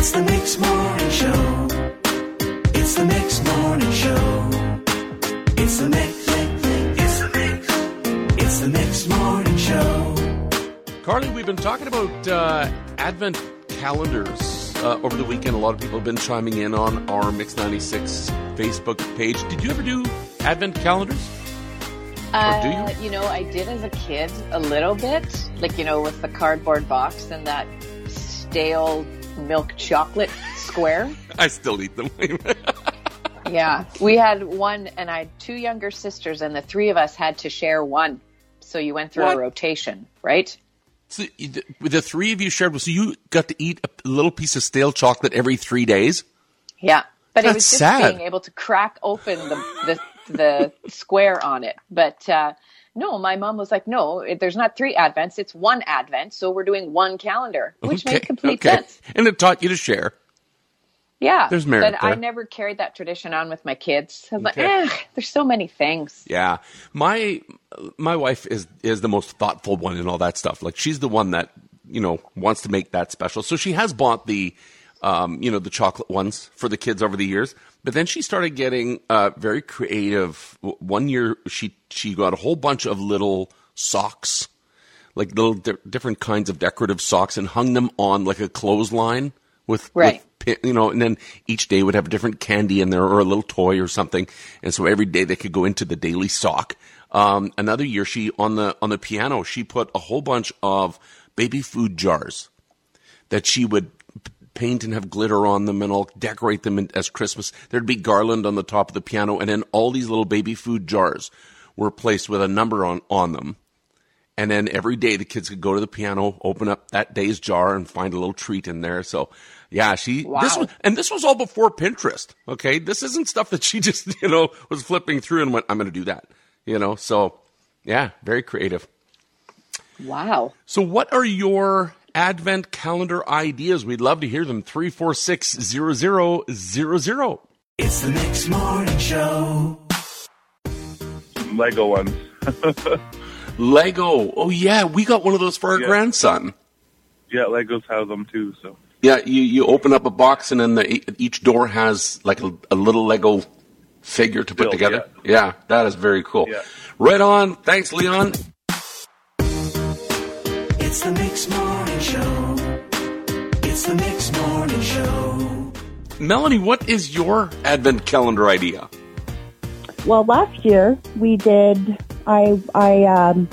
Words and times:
It's 0.00 0.12
the 0.12 0.22
Mix 0.22 0.58
Morning 0.58 1.10
Show. 1.10 1.68
It's 2.72 2.94
the 2.94 3.04
Mix 3.04 3.44
Morning 3.44 3.90
Show. 3.90 4.48
It's 5.60 5.78
the 5.78 5.88
Mix. 5.88 6.24
It's 7.00 7.18
the 7.18 7.30
Mix. 7.34 8.40
It's 8.40 8.60
the 8.60 8.68
Mix 8.68 9.08
Morning 9.08 9.56
Show. 9.56 10.14
Carly, 11.02 11.28
we've 11.30 11.46
been 11.46 11.56
talking 11.56 11.88
about 11.88 12.28
uh, 12.28 12.70
Advent 12.98 13.42
calendars 13.66 14.72
uh, 14.76 15.00
over 15.02 15.16
the 15.16 15.24
weekend. 15.24 15.56
A 15.56 15.58
lot 15.58 15.74
of 15.74 15.80
people 15.80 15.98
have 15.98 16.04
been 16.04 16.16
chiming 16.16 16.58
in 16.58 16.76
on 16.76 17.10
our 17.10 17.32
Mix 17.32 17.56
96 17.56 18.30
Facebook 18.54 18.98
page. 19.16 19.42
Did 19.48 19.64
you 19.64 19.70
ever 19.70 19.82
do 19.82 20.04
Advent 20.38 20.76
calendars? 20.76 21.28
Uh, 22.32 22.62
do 22.62 22.68
you? 22.94 23.04
You 23.06 23.10
know, 23.10 23.26
I 23.26 23.42
did 23.50 23.66
as 23.66 23.82
a 23.82 23.90
kid 23.90 24.30
a 24.52 24.60
little 24.60 24.94
bit, 24.94 25.26
like 25.60 25.76
you 25.76 25.84
know, 25.84 26.00
with 26.00 26.22
the 26.22 26.28
cardboard 26.28 26.88
box 26.88 27.32
and 27.32 27.44
that 27.48 27.66
stale 28.06 29.04
milk 29.38 29.74
chocolate 29.76 30.30
square. 30.56 31.10
I 31.38 31.48
still 31.48 31.80
eat 31.82 31.96
them. 31.96 32.10
Yeah, 33.50 33.84
we 33.98 34.16
had 34.18 34.44
one, 34.44 34.88
and 34.98 35.10
I 35.10 35.20
had 35.20 35.38
two 35.38 35.54
younger 35.54 35.90
sisters, 35.90 36.42
and 36.42 36.54
the 36.54 36.60
three 36.60 36.90
of 36.90 36.98
us 36.98 37.14
had 37.14 37.38
to 37.38 37.48
share 37.48 37.82
one. 37.82 38.20
So 38.60 38.78
you 38.78 38.92
went 38.92 39.12
through 39.12 39.24
What? 39.24 39.36
a 39.36 39.40
rotation, 39.40 40.06
right? 40.22 40.54
so 41.08 41.22
the, 41.38 41.64
the 41.80 42.02
three 42.02 42.32
of 42.32 42.42
you 42.42 42.50
shared, 42.50 42.78
so 42.78 42.90
you 42.90 43.14
got 43.30 43.48
to 43.48 43.54
eat 43.58 43.80
a 44.04 44.08
little 44.08 44.30
piece 44.30 44.54
of 44.56 44.62
stale 44.62 44.92
chocolate 44.92 45.32
every 45.32 45.56
three 45.56 45.86
days? 45.86 46.24
Yeah, 46.78 47.04
but 47.32 47.46
it 47.46 47.54
was 47.54 47.64
just 47.64 47.78
sad. 47.78 48.16
being 48.16 48.26
able 48.26 48.40
to 48.40 48.50
crack 48.50 48.98
open 49.02 49.38
the 49.48 49.64
the, 49.86 50.32
the 50.34 50.72
square 50.90 51.42
on 51.42 51.64
it. 51.64 51.76
But 51.90 52.28
uh, 52.28 52.52
no, 52.98 53.18
my 53.18 53.36
mom 53.36 53.58
was 53.58 53.72
like, 53.72 53.86
"No, 53.88 54.24
there's 54.40 54.56
not 54.56 54.76
three 54.76 54.96
advents; 54.96 55.38
it's 55.38 55.54
one 55.54 55.82
advent. 55.86 56.34
So 56.34 56.50
we're 56.50 56.64
doing 56.64 56.92
one 56.94 57.18
calendar, 57.18 57.76
which 57.82 58.04
made 58.06 58.24
complete 58.24 58.62
sense." 58.64 59.00
And 59.16 59.26
it 59.28 59.38
taught 59.38 59.62
you 59.62 59.70
to 59.70 59.76
share. 59.76 60.14
Yeah, 61.20 61.48
There's 61.50 61.66
merit 61.66 61.92
But 61.92 61.94
I 62.00 62.14
never 62.16 62.44
carried 62.46 62.78
that 62.78 62.96
tradition 62.96 63.34
on 63.34 63.48
with 63.50 63.64
my 63.64 63.74
kids. 63.74 64.28
I 64.32 64.36
was 64.36 64.44
Okay. 64.44 64.44
like, 64.44 64.58
eh, 64.60 64.88
there's 65.14 65.28
so 65.28 65.44
many 65.44 65.68
things. 65.68 66.28
Yeah, 66.28 66.58
my 66.94 67.42
my 67.98 68.16
wife 68.16 68.46
is 68.48 68.68
is 68.82 69.02
the 69.02 69.08
most 69.08 69.38
thoughtful 69.38 69.76
one 69.76 69.96
in 69.98 70.08
all 70.08 70.18
that 70.18 70.38
stuff. 70.38 70.62
Like 70.62 70.76
she's 70.76 71.00
the 71.00 71.08
one 71.08 71.32
that 71.32 71.50
you 71.86 72.00
know 72.00 72.20
wants 72.36 72.62
to 72.62 72.70
make 72.70 72.92
that 72.92 73.12
special. 73.12 73.42
So 73.42 73.56
she 73.56 73.72
has 73.72 73.92
bought 73.92 74.26
the 74.26 74.54
um, 75.02 75.42
you 75.42 75.50
know 75.50 75.58
the 75.58 75.70
chocolate 75.70 76.10
ones 76.10 76.50
for 76.54 76.68
the 76.68 76.76
kids 76.76 77.02
over 77.02 77.16
the 77.16 77.26
years. 77.26 77.54
But 77.84 77.94
then 77.94 78.06
she 78.06 78.22
started 78.22 78.50
getting 78.50 79.00
uh, 79.08 79.30
very 79.36 79.62
creative. 79.62 80.58
One 80.60 81.08
year 81.08 81.36
she 81.46 81.76
she 81.90 82.14
got 82.14 82.32
a 82.32 82.36
whole 82.36 82.56
bunch 82.56 82.86
of 82.86 82.98
little 83.00 83.50
socks, 83.74 84.48
like 85.14 85.28
little 85.30 85.54
di- 85.54 85.76
different 85.88 86.20
kinds 86.20 86.50
of 86.50 86.58
decorative 86.58 87.00
socks, 87.00 87.36
and 87.36 87.48
hung 87.48 87.72
them 87.74 87.90
on 87.96 88.24
like 88.24 88.40
a 88.40 88.48
clothesline 88.48 89.32
with 89.66 89.90
Right. 89.94 90.22
with 90.46 90.58
you 90.64 90.72
know, 90.72 90.90
and 90.90 91.00
then 91.02 91.18
each 91.46 91.68
day 91.68 91.82
would 91.82 91.94
have 91.94 92.06
a 92.06 92.10
different 92.10 92.40
candy 92.40 92.80
in 92.80 92.90
there 92.90 93.04
or 93.04 93.18
a 93.20 93.24
little 93.24 93.42
toy 93.42 93.80
or 93.80 93.86
something. 93.88 94.26
And 94.62 94.72
so 94.72 94.86
every 94.86 95.04
day 95.04 95.24
they 95.24 95.36
could 95.36 95.52
go 95.52 95.64
into 95.64 95.84
the 95.84 95.96
daily 95.96 96.28
sock. 96.28 96.74
Um, 97.12 97.52
another 97.58 97.84
year, 97.84 98.04
she 98.04 98.30
on 98.38 98.56
the 98.56 98.76
on 98.82 98.90
the 98.90 98.98
piano, 98.98 99.42
she 99.42 99.64
put 99.64 99.90
a 99.94 99.98
whole 99.98 100.22
bunch 100.22 100.52
of 100.62 100.98
baby 101.36 101.60
food 101.62 101.96
jars 101.96 102.48
that 103.28 103.46
she 103.46 103.64
would 103.64 103.90
paint 104.58 104.82
and 104.82 104.92
have 104.92 105.08
glitter 105.08 105.46
on 105.46 105.64
them 105.64 105.80
and 105.80 105.92
all 105.92 106.10
decorate 106.18 106.64
them 106.64 106.78
in, 106.78 106.90
as 106.92 107.08
Christmas. 107.08 107.52
There'd 107.70 107.86
be 107.86 107.96
garland 107.96 108.44
on 108.44 108.56
the 108.56 108.64
top 108.64 108.90
of 108.90 108.94
the 108.94 109.00
piano, 109.00 109.38
and 109.38 109.48
then 109.48 109.62
all 109.70 109.92
these 109.92 110.08
little 110.08 110.24
baby 110.24 110.54
food 110.54 110.88
jars 110.88 111.30
were 111.76 111.92
placed 111.92 112.28
with 112.28 112.42
a 112.42 112.48
number 112.48 112.84
on 112.84 113.00
on 113.08 113.32
them. 113.32 113.56
And 114.36 114.50
then 114.50 114.68
every 114.68 114.96
day 114.96 115.16
the 115.16 115.24
kids 115.24 115.48
could 115.48 115.60
go 115.60 115.74
to 115.74 115.80
the 115.80 115.86
piano, 115.86 116.38
open 116.42 116.68
up 116.68 116.90
that 116.90 117.14
day's 117.14 117.40
jar, 117.40 117.74
and 117.74 117.88
find 117.88 118.12
a 118.12 118.18
little 118.18 118.34
treat 118.34 118.68
in 118.68 118.82
there. 118.82 119.02
So, 119.02 119.30
yeah, 119.70 119.94
she 119.94 120.24
this 120.40 120.56
was, 120.56 120.68
and 120.82 120.96
this 120.96 121.10
was 121.10 121.24
all 121.24 121.34
before 121.34 121.70
Pinterest. 121.70 122.28
Okay, 122.48 122.78
this 122.78 123.02
isn't 123.02 123.28
stuff 123.28 123.50
that 123.50 123.62
she 123.62 123.80
just 123.88 124.20
you 124.20 124.28
know 124.28 124.50
was 124.70 124.82
flipping 124.82 125.20
through 125.20 125.42
and 125.42 125.52
went, 125.52 125.66
"I'm 125.68 125.78
going 125.78 125.86
to 125.86 125.92
do 125.92 126.04
that." 126.04 126.24
You 126.66 126.78
know, 126.78 126.96
so 126.96 127.38
yeah, 127.84 128.10
very 128.24 128.42
creative. 128.42 128.86
Wow. 130.04 130.54
So, 130.66 130.82
what 130.82 131.12
are 131.12 131.24
your 131.24 131.94
advent 132.14 132.70
calendar 132.70 133.28
ideas? 133.28 133.84
We'd 133.84 134.00
love 134.00 134.20
to 134.20 134.28
hear 134.28 134.44
them. 134.44 134.62
Three 134.62 134.90
four 134.90 135.14
six 135.14 135.52
zero 135.60 135.92
zero 135.92 136.44
zero 136.50 136.98
zero. 136.98 137.48
It's 137.78 138.00
the 138.00 138.10
next 138.10 138.48
Morning 138.48 138.98
Show. 138.98 139.80
Lego 141.52 141.86
ones. 141.86 142.10
Lego. 143.58 144.32
Oh 144.36 144.50
yeah, 144.50 144.84
we 144.84 145.04
got 145.04 145.24
one 145.24 145.34
of 145.34 145.40
those 145.40 145.56
for 145.56 145.70
our 145.72 145.80
Yeah. 145.80 145.86
grandson. 145.86 146.54
Yeah, 147.30 147.44
Legos 147.44 147.82
have 147.88 148.08
them 148.08 148.26
too. 148.30 148.54
So 148.62 148.76
Yeah, 149.02 149.18
you, 149.26 149.42
you 149.42 149.66
open 149.66 149.92
up 149.92 150.06
a 150.06 150.10
box 150.10 150.50
and 150.52 150.60
then 150.60 150.74
the, 150.76 151.04
each 151.22 151.42
door 151.42 151.66
has 151.68 152.20
like 152.24 152.42
a, 152.42 152.52
a 152.70 152.74
little 152.74 153.04
Lego 153.06 153.42
figure 154.00 154.42
to 154.44 154.54
put 154.54 154.64
Built, 154.64 154.72
together. 154.72 155.08
Yeah. 155.24 155.52
that 155.68 155.86
is 155.86 155.94
very 155.94 156.22
cool. 156.22 156.46
Yeah. 156.48 156.62
Right 156.98 157.20
on. 157.20 157.56
Thanks, 157.56 157.92
Leon. 157.92 158.32
It's 160.80 161.00
the 161.02 161.12
Mix 161.12 161.48
Morning 161.50 161.56
Show. 161.56 161.77
It's 161.77 161.77
the 163.88 163.94
Mix 163.94 164.30
Morning 164.32 164.82
Show. 164.82 165.72
Melanie, 166.20 166.58
what 166.58 166.86
is 166.90 167.14
your 167.14 167.48
advent 167.64 168.04
calendar 168.04 168.48
idea? 168.50 168.88
Well, 170.04 170.24
last 170.24 170.62
year 170.62 170.98
we 171.16 171.38
did. 171.38 171.96
I 172.26 172.60
I 172.74 173.04
um, 173.04 173.48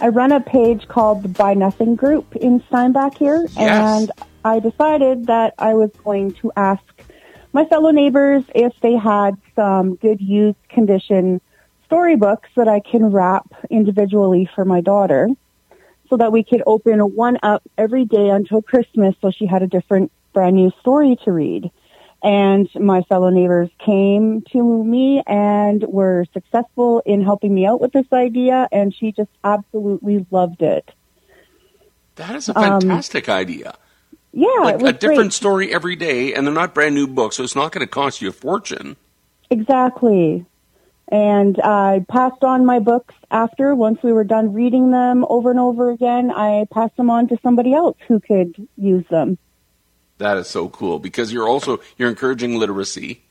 I 0.00 0.08
run 0.08 0.32
a 0.32 0.40
page 0.40 0.88
called 0.88 1.22
the 1.22 1.28
Buy 1.28 1.52
Nothing 1.52 1.94
Group 1.94 2.36
in 2.36 2.62
Steinbach 2.68 3.18
here, 3.18 3.46
Yes. 3.54 4.00
and 4.00 4.10
I 4.46 4.60
decided 4.60 5.26
that 5.26 5.52
I 5.58 5.74
was 5.74 5.90
going 6.02 6.32
to 6.40 6.50
ask 6.56 6.82
my 7.52 7.66
fellow 7.66 7.90
neighbors 7.90 8.44
if 8.54 8.72
they 8.80 8.96
had 8.96 9.36
some 9.54 9.96
good 9.96 10.22
used 10.22 10.56
condition 10.70 11.42
storybooks 11.84 12.48
that 12.56 12.68
I 12.68 12.80
can 12.80 13.10
wrap 13.10 13.52
individually 13.68 14.48
for 14.54 14.64
my 14.64 14.80
daughter, 14.80 15.28
so 16.10 16.18
that 16.18 16.32
we 16.32 16.44
could 16.44 16.62
open 16.66 17.00
one 17.00 17.38
up 17.42 17.62
every 17.78 18.04
day 18.04 18.28
until 18.28 18.60
Christmas, 18.60 19.14
so 19.22 19.30
she 19.30 19.46
had 19.46 19.62
a 19.62 19.66
different 19.66 20.12
brand 20.34 20.56
new 20.56 20.70
story 20.80 21.16
to 21.24 21.32
read 21.32 21.70
and 22.22 22.68
my 22.74 23.02
fellow 23.02 23.30
neighbors 23.30 23.70
came 23.78 24.42
to 24.52 24.84
me 24.84 25.22
and 25.26 25.82
were 25.84 26.26
successful 26.32 27.02
in 27.06 27.22
helping 27.22 27.54
me 27.54 27.66
out 27.66 27.80
with 27.80 27.92
this 27.92 28.06
idea 28.12 28.68
and 28.70 28.94
she 28.94 29.12
just 29.12 29.30
absolutely 29.42 30.26
loved 30.30 30.62
it. 30.62 30.90
That 32.16 32.36
is 32.36 32.48
a 32.48 32.54
fantastic 32.54 33.28
um, 33.28 33.36
idea. 33.36 33.74
Yeah, 34.32 34.48
Like 34.60 34.82
a 34.82 34.92
different 34.92 35.16
great. 35.16 35.32
story 35.32 35.74
every 35.74 35.96
day, 35.96 36.34
and 36.34 36.46
they're 36.46 36.54
not 36.54 36.72
brand 36.72 36.94
new 36.94 37.08
books, 37.08 37.36
so 37.36 37.42
it's 37.42 37.56
not 37.56 37.72
going 37.72 37.84
to 37.84 37.90
cost 37.90 38.20
you 38.22 38.28
a 38.28 38.32
fortune. 38.32 38.96
Exactly. 39.50 40.46
And 41.10 41.60
I 41.60 42.04
passed 42.08 42.44
on 42.44 42.64
my 42.64 42.78
books 42.78 43.14
after 43.30 43.74
once 43.74 43.98
we 44.02 44.12
were 44.12 44.24
done 44.24 44.52
reading 44.52 44.90
them 44.92 45.26
over 45.28 45.50
and 45.50 45.58
over 45.58 45.90
again. 45.90 46.30
I 46.30 46.66
passed 46.72 46.96
them 46.96 47.10
on 47.10 47.26
to 47.28 47.38
somebody 47.42 47.74
else 47.74 47.96
who 48.06 48.20
could 48.20 48.68
use 48.76 49.04
them. 49.10 49.36
That 50.18 50.36
is 50.36 50.46
so 50.48 50.68
cool 50.68 50.98
because 50.98 51.32
you're 51.32 51.48
also 51.48 51.80
you're 51.96 52.10
encouraging 52.10 52.56
literacy. 52.58 53.22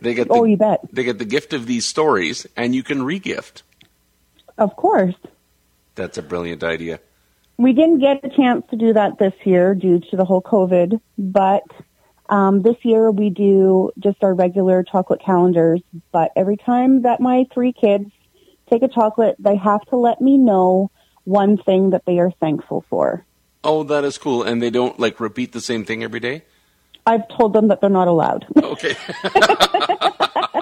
They 0.00 0.14
get 0.14 0.28
the, 0.28 0.34
Oh, 0.34 0.44
you 0.44 0.56
bet. 0.56 0.80
they 0.92 1.04
get 1.04 1.18
the 1.18 1.24
gift 1.26 1.52
of 1.52 1.66
these 1.66 1.86
stories, 1.86 2.46
and 2.56 2.74
you 2.74 2.82
can 2.82 3.00
regift. 3.00 3.62
Of 4.56 4.74
course. 4.74 5.14
That's 5.94 6.16
a 6.18 6.22
brilliant 6.22 6.64
idea. 6.64 7.00
We 7.58 7.74
didn't 7.74 7.98
get 7.98 8.24
a 8.24 8.30
chance 8.34 8.64
to 8.70 8.76
do 8.76 8.94
that 8.94 9.18
this 9.18 9.34
year 9.44 9.74
due 9.74 10.00
to 10.00 10.16
the 10.16 10.24
whole 10.24 10.40
COVID, 10.40 10.98
but 11.18 11.62
um, 12.30 12.62
this 12.62 12.76
year 12.82 13.10
we 13.10 13.30
do 13.30 13.90
just 13.98 14.22
our 14.22 14.32
regular 14.32 14.82
chocolate 14.82 15.20
calendars. 15.24 15.82
But 16.12 16.30
every 16.36 16.56
time 16.56 17.02
that 17.02 17.20
my 17.20 17.44
three 17.52 17.72
kids 17.72 18.10
take 18.70 18.82
a 18.82 18.88
chocolate, 18.88 19.36
they 19.38 19.56
have 19.56 19.82
to 19.86 19.96
let 19.96 20.20
me 20.20 20.38
know 20.38 20.90
one 21.24 21.58
thing 21.58 21.90
that 21.90 22.04
they 22.06 22.18
are 22.18 22.30
thankful 22.40 22.84
for. 22.88 23.26
Oh, 23.62 23.82
that 23.82 24.04
is 24.04 24.16
cool. 24.16 24.42
And 24.42 24.62
they 24.62 24.70
don't 24.70 24.98
like 24.98 25.20
repeat 25.20 25.52
the 25.52 25.60
same 25.60 25.84
thing 25.84 26.02
every 26.02 26.20
day. 26.20 26.44
I've 27.06 27.28
told 27.36 27.52
them 27.52 27.68
that 27.68 27.80
they're 27.80 27.90
not 27.90 28.08
allowed. 28.08 28.46
Okay. 28.56 28.94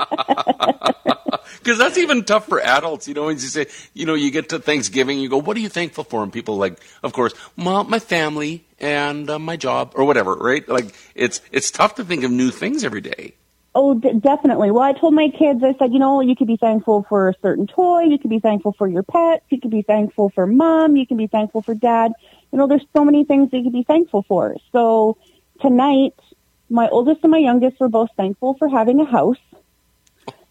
Because 1.68 1.80
that's 1.80 1.98
even 1.98 2.24
tough 2.24 2.46
for 2.46 2.62
adults, 2.62 3.08
you 3.08 3.12
know. 3.12 3.26
When 3.26 3.36
you 3.36 3.42
say, 3.42 3.66
you 3.92 4.06
know, 4.06 4.14
you 4.14 4.30
get 4.30 4.48
to 4.48 4.58
Thanksgiving, 4.58 5.20
you 5.20 5.28
go, 5.28 5.36
"What 5.36 5.54
are 5.54 5.60
you 5.60 5.68
thankful 5.68 6.02
for?" 6.02 6.22
And 6.22 6.32
people 6.32 6.56
like, 6.56 6.80
of 7.02 7.12
course, 7.12 7.34
well, 7.58 7.84
my 7.84 7.98
family 7.98 8.64
and 8.80 9.28
uh, 9.28 9.38
my 9.38 9.58
job 9.58 9.92
or 9.94 10.06
whatever, 10.06 10.32
right? 10.32 10.66
Like, 10.66 10.94
it's 11.14 11.42
it's 11.52 11.70
tough 11.70 11.96
to 11.96 12.04
think 12.04 12.24
of 12.24 12.30
new 12.30 12.50
things 12.50 12.84
every 12.84 13.02
day. 13.02 13.34
Oh, 13.74 13.92
d- 13.92 14.14
definitely. 14.18 14.70
Well, 14.70 14.82
I 14.82 14.94
told 14.94 15.12
my 15.12 15.28
kids, 15.28 15.62
I 15.62 15.74
said, 15.78 15.92
you 15.92 15.98
know, 15.98 16.22
you 16.22 16.34
could 16.34 16.46
be 16.46 16.56
thankful 16.56 17.04
for 17.06 17.28
a 17.28 17.34
certain 17.42 17.66
toy. 17.66 18.04
You 18.04 18.18
could 18.18 18.30
be 18.30 18.38
thankful 18.38 18.72
for 18.72 18.88
your 18.88 19.02
pets. 19.02 19.44
You 19.50 19.60
could 19.60 19.70
be 19.70 19.82
thankful 19.82 20.30
for 20.30 20.46
mom. 20.46 20.96
You 20.96 21.06
can 21.06 21.18
be 21.18 21.26
thankful 21.26 21.60
for 21.60 21.74
dad. 21.74 22.12
You 22.50 22.56
know, 22.56 22.66
there's 22.66 22.86
so 22.96 23.04
many 23.04 23.24
things 23.24 23.50
that 23.50 23.58
you 23.58 23.64
could 23.64 23.74
be 23.74 23.84
thankful 23.84 24.22
for. 24.22 24.56
So 24.72 25.18
tonight, 25.60 26.14
my 26.70 26.88
oldest 26.88 27.20
and 27.24 27.30
my 27.30 27.38
youngest 27.38 27.78
were 27.78 27.90
both 27.90 28.08
thankful 28.16 28.54
for 28.54 28.70
having 28.70 29.00
a 29.00 29.04
house. 29.04 29.36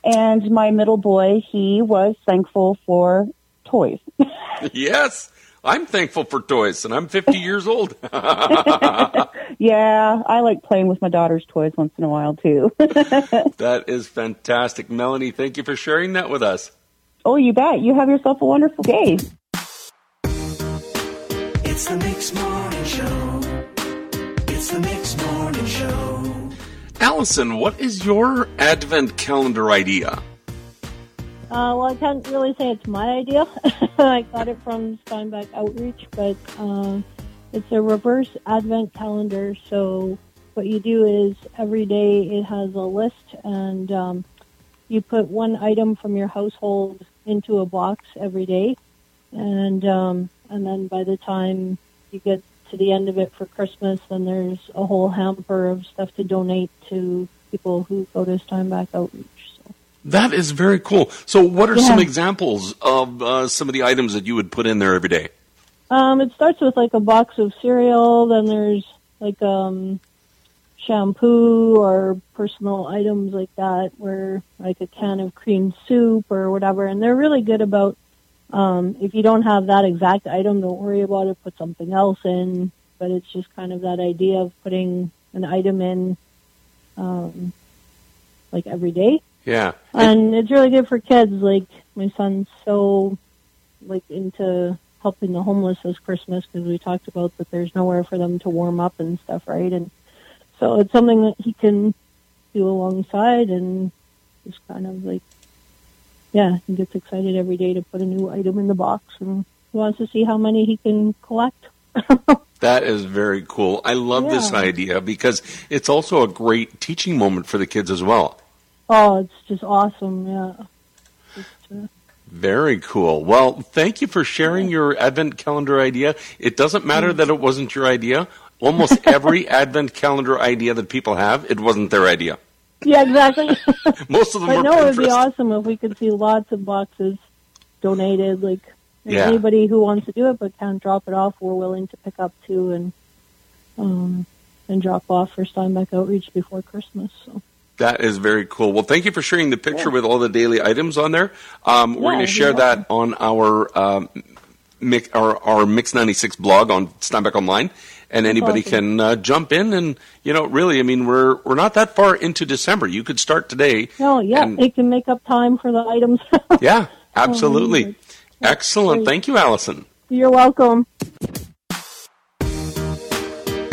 And 0.07 0.50
my 0.51 0.71
middle 0.71 0.95
boy, 0.95 1.44
he 1.51 1.81
was 1.81 2.15
thankful 2.25 2.77
for 2.86 3.27
toys. 3.65 4.00
yes, 4.71 5.30
I'm 5.65 5.86
thankful 5.86 6.24
for 6.24 6.42
toys, 6.42 6.86
and 6.86 6.94
I'm 6.94 7.09
50 7.09 7.38
years 7.38 7.68
old. 7.68 7.94
Yeah, 9.59 10.21
I 10.25 10.42
like 10.42 10.62
playing 10.62 10.88
with 10.88 11.01
my 11.01 11.09
daughter's 11.09 11.44
toys 11.48 11.71
once 11.75 11.92
in 11.98 12.04
a 12.04 12.09
while 12.09 12.36
too. 12.36 12.71
That 13.57 13.86
is 13.88 14.07
fantastic. 14.07 14.92
Melanie, 14.92 15.31
thank 15.31 15.57
you 15.57 15.63
for 15.63 15.75
sharing 15.75 16.13
that 16.13 16.30
with 16.30 16.44
us. 16.44 16.71
oh, 17.25 17.38
you 17.38 17.53
bet. 17.53 17.81
You 17.81 17.95
have 17.95 18.07
yourself 18.07 18.42
a 18.42 18.45
wonderful 18.45 18.83
day. 18.83 19.18
It's 21.63 21.88
the 21.88 21.98
Mix 21.98 22.33
Morning 22.36 22.83
Show. 22.86 23.42
It's 24.53 24.69
the 24.69 24.80
Mix 24.80 25.18
Morning 25.25 25.65
Show. 25.65 26.06
Allison, 27.18 27.58
what 27.58 27.80
is 27.80 28.06
your 28.06 28.48
advent 28.60 29.18
calendar 29.18 29.72
idea? 29.72 30.22
Uh, 31.50 31.74
well, 31.74 31.88
I 31.88 31.96
can't 31.96 32.25
really 32.28 32.54
say 32.60 32.69
it's 32.69 32.86
my 32.86 33.10
idea. 33.10 33.48
I 33.98 34.22
got 34.31 34.48
it 34.48 34.62
from 34.64 35.00
Steinbach 35.08 35.48
Outreach, 35.56 36.06
but 36.12 36.38
um, 36.60 37.04
it's 37.54 37.72
a 37.72 37.81
reverse 37.81 38.30
advent 38.46 38.94
calendar. 38.94 39.56
So 39.68 40.19
what 40.54 40.68
you 40.68 40.80
do 40.80 41.31
is 41.31 41.36
every 41.58 41.88
day 41.88 42.22
it 42.22 42.44
has 42.44 42.75
a 42.75 42.81
list, 42.81 43.34
and 43.44 43.92
um, 43.92 44.24
you 44.88 45.02
put 45.02 45.28
one 45.28 45.56
item 45.56 45.96
from 45.96 46.18
your 46.18 46.28
household 46.28 47.04
into 47.25 47.58
a 47.62 47.66
box 47.66 48.06
every 48.20 48.46
day, 48.46 48.78
and 49.31 49.84
um, 49.86 50.30
and 50.52 50.63
then 50.63 50.86
by 50.86 51.04
the 51.04 51.18
time 51.18 51.80
you 52.12 52.20
get 52.20 52.44
to 52.72 52.78
the 52.78 52.92
end 52.92 53.10
of 53.10 53.18
it 53.18 53.31
for 53.34 53.46
Christmas, 53.46 54.00
then 54.10 54.25
there's 54.25 54.60
a 54.75 54.86
whole 54.86 55.10
hamper 55.10 55.68
of 55.68 55.86
stuff 55.86 56.14
to 56.16 56.24
donate 56.24 56.69
to 56.90 57.28
people 57.52 57.84
who 57.84 58.08
go 58.14 58.25
to 58.25 58.38
Steinbach 58.40 58.90
Outreach. 58.94 59.25
So. 59.56 59.74
That 60.06 60.34
is 60.34 60.52
very 60.52 60.80
cool. 60.80 61.10
So, 61.25 61.44
what 61.44 61.69
are 61.69 61.78
some 61.78 62.00
examples 62.00 62.74
of 62.81 63.22
uh, 63.22 63.48
some 63.48 63.69
of 63.69 63.74
the 63.74 63.84
items 63.84 64.14
that 64.14 64.25
you 64.25 64.36
would 64.36 64.52
put 64.52 64.68
in 64.68 64.80
there 64.80 64.96
every 64.96 65.10
day? 65.10 65.30
Um, 65.90 66.19
it 66.22 66.34
starts 66.34 66.60
with 66.60 66.75
like 66.75 66.94
a 66.94 67.00
box 67.00 67.38
of 67.38 67.54
cereal, 67.62 68.28
then 68.28 68.46
there's 68.46 68.86
like 69.20 69.42
um 69.42 70.00
shampoo 70.78 71.78
or 71.78 72.20
personal 72.34 72.88
items 72.88 73.34
like 73.34 73.54
that, 73.56 73.92
where 73.98 74.44
like 74.60 74.80
a 74.81 74.88
can 74.88 75.20
of 75.20 75.34
cream 75.36 75.74
soup 75.88 76.25
or 76.30 76.52
whatever, 76.52 76.86
and 76.86 77.02
they're 77.02 77.16
really 77.16 77.42
good 77.42 77.62
about 77.62 77.98
um 78.52 78.96
if 79.02 79.14
you 79.14 79.24
don't 79.24 79.44
have 79.44 79.68
that 79.68 79.86
exact 79.86 80.28
item, 80.28 80.62
don't 80.62 80.80
worry 80.80 81.02
about 81.02 81.28
it, 81.28 81.44
put 81.44 81.58
something 81.58 81.94
else 81.94 82.20
in. 82.24 82.72
But 83.00 83.12
it's 83.12 83.32
just 83.32 83.54
kind 83.56 83.72
of 83.72 83.82
that 83.82 84.00
idea 84.00 84.40
of 84.40 84.52
putting 84.64 85.12
an 85.34 85.44
item 85.46 85.82
in 85.82 86.18
um 86.98 87.54
like 88.52 88.68
every 88.68 88.92
day. 88.92 89.22
Yeah. 89.46 89.74
And 89.94 90.36
it's 90.36 90.52
really 90.52 90.70
good 90.70 90.88
for 90.88 91.00
kids. 91.00 91.32
Like 91.32 91.68
my 91.96 92.12
son's 92.18 92.48
so 92.66 93.18
like 93.86 94.04
into 94.10 94.78
helping 95.02 95.32
the 95.32 95.44
homeless 95.44 95.78
this 95.84 96.00
Christmas 96.00 96.46
because 96.46 96.68
we 96.68 96.78
talked 96.78 97.08
about 97.08 97.38
that 97.38 97.50
there's 97.52 97.74
nowhere 97.76 98.04
for 98.04 98.18
them 98.18 98.40
to 98.40 98.50
warm 98.50 98.80
up 98.80 99.00
and 99.00 99.20
stuff, 99.20 99.48
right? 99.48 99.72
And 99.72 99.90
so 100.60 100.80
it's 100.80 100.92
something 100.92 101.22
that 101.22 101.36
he 101.38 101.54
can 101.54 101.94
do 102.54 102.68
alongside 102.68 103.50
and 103.50 103.92
just 104.46 104.60
kind 104.68 104.88
of 104.88 105.06
like, 105.06 105.22
yeah, 106.38 106.51
he 106.68 106.74
gets 106.80 106.94
excited 107.00 107.34
every 107.36 107.57
day 107.63 107.72
to 107.78 107.81
put 107.92 108.00
a 108.01 108.06
new 108.06 108.30
item 108.30 108.56
in 108.62 108.68
the 108.68 108.75
box 108.88 109.04
and 109.19 109.44
he 109.72 109.78
wants 109.81 109.98
to 109.98 110.07
see 110.13 110.24
how 110.24 110.38
many 110.38 110.66
he 110.72 110.75
can 110.86 111.13
collect. 111.28 111.62
That 112.60 112.81
is 112.84 113.06
very 113.06 113.44
cool. 113.48 113.81
I 113.86 113.94
love 113.94 114.25
this 114.31 114.51
idea 114.51 115.00
because 115.00 115.44
it's 115.69 115.89
also 115.89 116.24
a 116.24 116.28
great 116.28 116.81
teaching 116.81 117.16
moment 117.16 117.45
for 117.45 117.60
the 117.60 117.68
kids 117.68 117.92
as 117.92 118.01
well. 118.01 118.30
Oh, 118.89 119.19
it's 119.22 119.39
just 119.48 119.63
awesome, 119.63 120.25
yeah. 120.28 120.54
Just, 121.36 121.50
uh, 121.72 121.86
Very 122.31 122.80
cool. 122.80 123.24
Well, 123.24 123.62
thank 123.62 124.01
you 124.01 124.07
for 124.07 124.24
sharing 124.24 124.69
your 124.69 124.98
advent 124.98 125.38
calendar 125.38 125.80
idea. 125.80 126.16
It 126.39 126.57
doesn't 126.57 126.84
matter 126.84 127.13
Mm. 127.13 127.18
that 127.18 127.30
it 127.30 127.39
wasn't 127.39 127.75
your 127.75 127.86
idea. 127.86 128.28
Almost 128.60 129.06
every 129.18 129.48
advent 129.48 129.94
calendar 129.94 130.36
idea 130.54 130.74
that 130.74 130.89
people 130.89 131.13
have, 131.16 131.45
it 131.54 131.60
wasn't 131.60 131.92
their 131.92 132.07
idea. 132.07 132.39
Yeah, 132.83 133.01
exactly. 133.03 133.50
Most 134.09 134.35
of 134.35 134.41
them 134.41 134.50
were 134.56 134.63
no, 134.63 134.79
it 134.81 134.95
would 134.95 134.97
be 135.03 135.09
awesome 135.09 135.51
if 135.51 135.63
we 135.65 135.77
could 135.77 135.97
see 135.97 136.12
lots 136.12 136.51
of 136.51 136.63
boxes 136.63 137.18
donated. 137.81 138.41
Like 138.41 138.62
Yeah. 139.06 139.27
anybody 139.29 139.68
who 139.68 139.81
wants 139.81 140.06
to 140.06 140.12
do 140.12 140.29
it 140.29 140.38
but 140.39 140.57
can't 140.57 140.81
drop 140.81 141.03
it 141.07 141.13
off, 141.13 141.35
we're 141.41 141.53
willing 141.53 141.88
to 141.88 141.97
pick 142.03 142.15
up 142.19 142.33
too 142.45 142.71
and 142.71 142.94
um 143.77 144.25
and 144.69 144.81
drop 144.81 145.03
off 145.09 145.31
for 145.33 145.45
Steinbach 145.45 145.94
Outreach 145.94 146.29
before 146.33 146.62
Christmas. 146.62 147.12
So 147.25 147.41
That 147.77 148.01
is 148.01 148.18
very 148.18 148.45
cool. 148.45 148.74
Well, 148.74 148.83
thank 148.83 149.06
you 149.06 149.12
for 149.12 149.21
sharing 149.21 149.50
the 149.50 149.57
picture 149.57 149.89
with 149.89 150.03
all 150.03 150.19
the 150.19 150.29
daily 150.29 150.62
items 150.62 150.97
on 150.97 151.12
there. 151.12 151.31
Um, 151.65 151.95
we're 151.95 152.01
Yeah, 152.01 152.07
going 152.18 152.19
to 152.19 152.27
share 152.27 152.53
that 152.53 152.85
on 152.89 153.15
our 153.19 153.77
um, 153.77 154.09
mix, 154.81 155.09
our, 155.13 155.41
our 155.41 155.65
Mix 155.65 155.94
ninety 155.94 156.13
six 156.13 156.35
blog 156.35 156.69
on 156.69 156.89
Steinbach 157.01 157.35
Online, 157.35 157.69
and 158.09 158.25
anybody 158.25 158.62
can 158.63 159.00
uh, 159.00 159.15
jump 159.15 159.51
in 159.51 159.74
and 159.74 160.00
you 160.24 160.33
know 160.33 160.45
really, 160.45 160.80
I 160.80 160.83
mean, 160.83 161.06
we're 161.06 161.36
we're 161.44 161.56
not 161.56 161.74
that 161.75 161.95
far 161.95 162.15
into 162.15 162.45
December. 162.45 162.88
You 162.88 163.04
could 163.04 163.19
start 163.19 163.50
today. 163.50 163.89
no, 164.00 164.19
yeah, 164.19 164.44
and- 164.44 164.59
it 164.59 164.75
can 164.75 164.89
make 164.89 165.07
up 165.07 165.24
time 165.25 165.57
for 165.57 165.71
the 165.71 165.80
items. 165.83 166.19
yeah, 166.62 166.88
absolutely. 167.15 167.86
Oh, 167.88 168.15
Excellent. 168.42 169.00
great. 169.00 169.07
Thank 169.07 169.27
you, 169.27 169.38
Allison. 169.38 169.86
You're 170.09 170.30
welcome. 170.31 170.86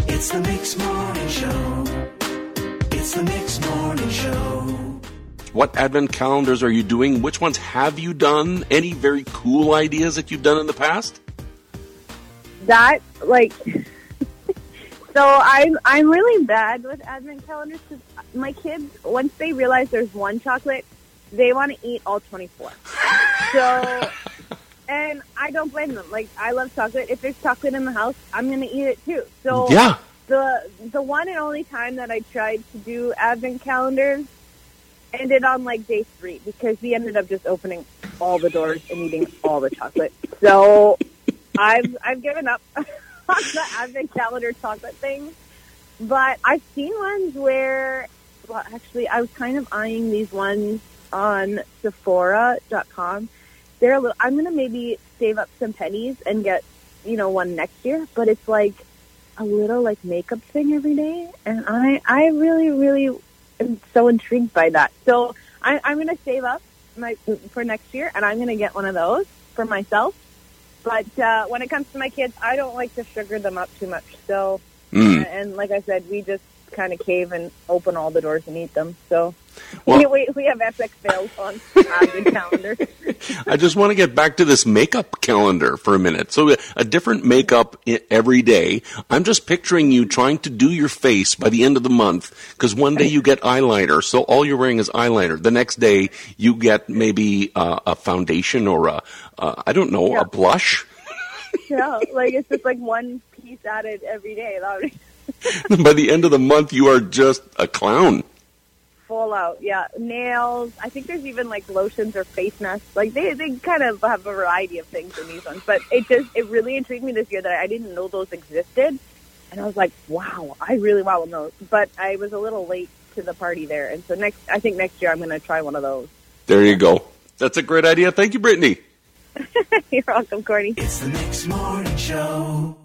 It's 0.06 0.31
the 0.31 0.40
Mix 0.40 0.78
Morning 0.78 1.28
Show. 1.28 1.84
It's 2.92 3.14
the 3.14 3.22
Mix 3.25 3.60
Morning 3.60 4.08
Show. 4.08 5.00
What 5.52 5.76
advent 5.76 6.12
calendars 6.12 6.62
are 6.62 6.70
you 6.70 6.82
doing? 6.82 7.20
Which 7.22 7.40
ones 7.40 7.58
have 7.58 7.98
you 7.98 8.14
done? 8.14 8.64
Any 8.70 8.92
very 8.94 9.22
cool 9.26 9.75
ideas 9.75 10.16
that 10.16 10.30
you've 10.30 10.42
done 10.42 10.58
in 10.58 10.66
the 10.66 10.72
past? 10.72 11.20
that 12.66 13.00
like 13.22 13.52
so 15.16 15.22
i'm 15.43 15.76
i'm 15.84 16.11
really 16.11 16.44
bad 16.44 16.82
with 16.84 17.00
advent 17.06 17.44
calendars 17.46 17.81
because 17.88 18.02
my 18.34 18.52
kids 18.62 18.84
once 19.05 19.32
they 19.38 19.52
realize 19.52 19.87
there's 19.93 20.12
one 20.12 20.40
chocolate 20.40 20.87
they 21.32 21.52
want 21.52 21.72
to 21.72 21.88
eat 21.88 22.02
all 22.06 22.20
24 22.20 22.72
so 23.55 24.12
and 24.88 25.22
i 25.37 25.50
don't 25.52 25.72
blame 25.72 25.94
them. 25.94 26.11
Like 26.11 26.31
i 26.38 26.52
love 26.52 26.70
chocolate. 26.75 27.06
If 27.08 27.20
there's 27.20 27.37
chocolate 27.43 27.75
in 27.75 27.84
the 27.84 27.93
house 27.93 28.16
i'm 28.32 28.50
gonna 28.50 28.66
eat 28.66 28.87
it 28.88 29.00
too. 29.05 29.22
So 29.46 29.70
Yeah. 29.70 29.96
the 30.28 30.61
the 30.93 31.02
one 31.02 31.28
and 31.28 31.38
only 31.38 31.64
time 31.64 31.96
that 31.96 32.11
i 32.11 32.20
tried 32.32 32.64
to 32.72 32.78
do 32.78 33.12
advent 33.19 33.62
calendars 33.62 34.26
ended 35.19 35.44
on 35.44 35.64
like 35.64 35.87
day 35.87 36.06
three 36.19 36.40
because 36.44 36.76
we 36.82 36.94
ended 36.94 37.16
up 37.16 37.28
just 37.28 37.46
opening 37.46 37.87
all 38.20 38.38
the 38.38 38.50
doors 38.50 38.82
and 38.90 39.02
eating 39.05 39.26
all 39.43 39.61
the 39.61 39.70
chocolate. 39.70 40.12
So 40.43 40.99
I've 41.58 41.96
I've 42.05 42.22
given 42.22 42.49
up 42.49 42.62
on 43.29 43.43
the 43.53 43.62
advent 43.79 44.12
calendar 44.12 44.53
chocolate 44.53 44.94
thing, 44.97 45.35
but 46.00 46.38
I've 46.45 46.62
seen 46.75 46.93
ones 46.99 47.35
where, 47.35 48.09
well, 48.49 48.64
actually, 48.73 49.09
I 49.09 49.21
was 49.21 49.31
kind 49.33 49.57
of 49.57 49.69
eyeing 49.73 50.11
these 50.11 50.33
ones 50.33 50.81
on 51.12 51.61
Sephora.com. 51.83 53.28
They're 53.81 53.95
a 53.95 54.00
little. 54.00 54.16
I'm 54.21 54.37
gonna 54.37 54.50
maybe 54.50 54.99
save 55.19 55.38
up 55.38 55.49
some 55.59 55.73
pennies 55.73 56.21
and 56.23 56.43
get 56.43 56.64
you 57.04 57.16
know 57.16 57.28
one 57.28 57.54
next 57.54 57.85
year, 57.85 58.07
but 58.14 58.28
it's 58.28 58.49
like 58.49 58.75
a 59.37 59.45
little 59.45 59.83
like 59.83 60.02
makeup 60.04 60.40
thing 60.40 60.73
every 60.75 60.95
day, 60.95 61.31
and 61.45 61.64
I 61.66 62.00
I 62.07 62.28
really 62.28 62.71
really 62.71 63.16
am 63.61 63.81
so 63.93 64.09
intrigued 64.09 64.52
by 64.52 64.71
that. 64.71 64.93
So 65.04 65.35
I, 65.62 65.81
I'm 65.85 65.99
gonna 65.99 66.19
save 66.25 66.45
up 66.45 66.62
my 66.97 67.14
for 67.50 67.64
next 67.64 67.93
year, 67.95 68.11
and 68.14 68.25
I'm 68.25 68.38
gonna 68.38 68.57
get 68.57 68.75
one 68.75 68.85
of 68.85 68.95
those 68.95 69.26
for 69.54 69.64
myself. 69.64 70.14
But 70.85 71.07
uh, 71.23 71.45
when 71.49 71.62
it 71.62 71.71
comes 71.71 71.87
to 71.93 71.99
my 71.99 72.11
kids, 72.11 72.35
I 72.43 72.57
don't 72.57 72.75
like 72.75 72.95
to 72.95 73.05
sugar 73.17 73.38
them 73.41 73.59
up 73.59 73.71
too 73.81 73.88
much. 73.88 74.05
So, 74.26 74.61
Mm. 74.95 75.26
and 75.29 75.57
like 75.57 75.73
I 75.73 75.83
said, 75.87 76.09
we 76.09 76.23
just 76.23 76.45
kind 76.76 76.93
of 76.93 77.00
cave 77.00 77.33
and 77.33 77.50
open 77.69 77.97
all 77.97 78.12
the 78.12 78.21
doors 78.21 78.45
and 78.47 78.57
eat 78.57 78.73
them. 78.75 78.97
So, 79.09 79.35
Well- 79.87 80.11
we, 80.11 80.28
we 80.34 80.44
have 80.46 80.61
epic 80.61 80.90
fails 80.92 81.30
on 81.38 81.61
the 81.75 82.30
calendar. 82.32 82.76
I 83.46 83.56
just 83.56 83.76
want 83.76 83.90
to 83.90 83.94
get 83.94 84.14
back 84.14 84.37
to 84.38 84.44
this 84.44 84.64
makeup 84.66 85.20
calendar 85.20 85.76
for 85.76 85.94
a 85.94 85.99
minute. 85.99 86.32
So 86.32 86.50
a- 86.50 86.56
a 86.76 86.84
different 86.84 87.25
makeup 87.25 87.76
every 88.11 88.42
day. 88.42 88.82
I'm 89.11 89.25
just 89.25 89.46
picturing 89.46 89.90
you 89.92 90.06
trying 90.06 90.38
to 90.38 90.50
do 90.50 90.70
your 90.70 90.88
face 90.88 91.34
by 91.34 91.49
the 91.49 91.64
end 91.64 91.76
of 91.76 91.82
the 91.82 91.90
month 91.90 92.54
because 92.54 92.75
one 92.75 92.94
day 92.94 93.06
you 93.06 93.23
get 93.23 93.40
eyeliner, 93.42 94.02
so 94.02 94.23
all 94.23 94.44
you're 94.44 94.56
wearing 94.56 94.78
is 94.78 94.90
eyeliner. 94.90 95.40
The 95.42 95.50
next 95.50 95.76
day 95.80 96.11
you 96.37 96.54
get 96.54 96.88
maybe 96.88 97.50
uh, 97.54 97.80
a 97.87 97.94
foundation 97.94 98.66
or 98.68 98.88
a 98.88 99.02
uh, 99.38 99.62
I 99.66 99.73
don't 99.73 99.90
know 99.90 100.08
Yeah. 100.12 100.20
a 100.20 100.25
blush. 100.25 100.87
yeah, 101.68 101.99
like 102.12 102.32
it's 102.34 102.49
just 102.49 102.64
like 102.64 102.78
one 102.78 103.20
piece 103.32 103.64
added 103.64 104.02
every 104.02 104.34
day. 104.34 104.58
That 104.61 104.80
would 105.70 105.84
by 105.84 105.92
the 105.92 106.11
end 106.11 106.25
of 106.25 106.30
the 106.30 106.38
month 106.38 106.73
you 106.73 106.88
are 106.88 107.00
just 107.00 107.42
a 107.58 107.66
clown. 107.66 108.23
Full 109.06 109.32
out. 109.32 109.58
Yeah, 109.61 109.87
nails. 109.99 110.73
I 110.82 110.88
think 110.88 111.06
there's 111.06 111.25
even 111.25 111.49
like 111.49 111.68
lotions 111.68 112.16
or 112.16 112.25
face 112.25 112.61
masks. 112.61 112.94
Like 112.94 113.12
they 113.12 113.34
they 113.34 113.56
kind 113.56 113.82
of 113.82 114.00
have 114.02 114.26
a 114.26 114.32
variety 114.32 114.78
of 114.78 114.87
things 114.87 115.18
in 115.18 115.26
these 115.28 115.44
ones. 115.44 115.62
But 115.64 115.80
it 115.90 116.06
just 116.08 116.28
it 116.34 116.46
really 116.46 116.76
intrigued 116.76 117.04
me 117.04 117.12
this 117.12 117.30
year 117.30 117.42
that 117.42 117.61
I 117.61 117.66
didn't 117.66 117.94
know 117.94 118.08
those 118.08 118.32
existed, 118.32 118.99
and 119.50 119.61
I 119.61 119.64
was 119.64 119.76
like, 119.76 119.92
wow, 120.08 120.56
I 120.61 120.75
really 120.75 121.02
want 121.02 121.30
those. 121.30 121.52
But 121.70 121.90
I 121.99 122.16
was 122.16 122.32
a 122.32 122.38
little 122.38 122.66
late 122.66 122.88
to 123.14 123.23
the 123.23 123.34
party 123.34 123.66
there, 123.66 123.88
and 123.88 124.04
so 124.04 124.14
next 124.14 124.38
I 124.50 124.58
think 124.58 124.76
next 124.76 125.00
year 125.00 125.11
I'm 125.11 125.18
going 125.18 125.30
to 125.30 125.40
try 125.40 125.62
one 125.62 125.76
of 125.76 125.82
those. 125.82 126.08
There 126.46 126.62
you 126.62 126.76
go. 126.76 127.04
That's 127.38 127.56
a 127.56 127.62
great 127.62 127.84
idea. 127.84 128.12
Thank 128.12 128.34
you, 128.34 128.40
Brittany. 128.40 128.78
You're 129.90 130.04
welcome, 130.06 130.42
Courtney. 130.42 130.75
It's 130.76 131.00
the 131.00 131.08
Mix 131.08 131.46
Morning 131.46 131.96
Show. 131.96 132.76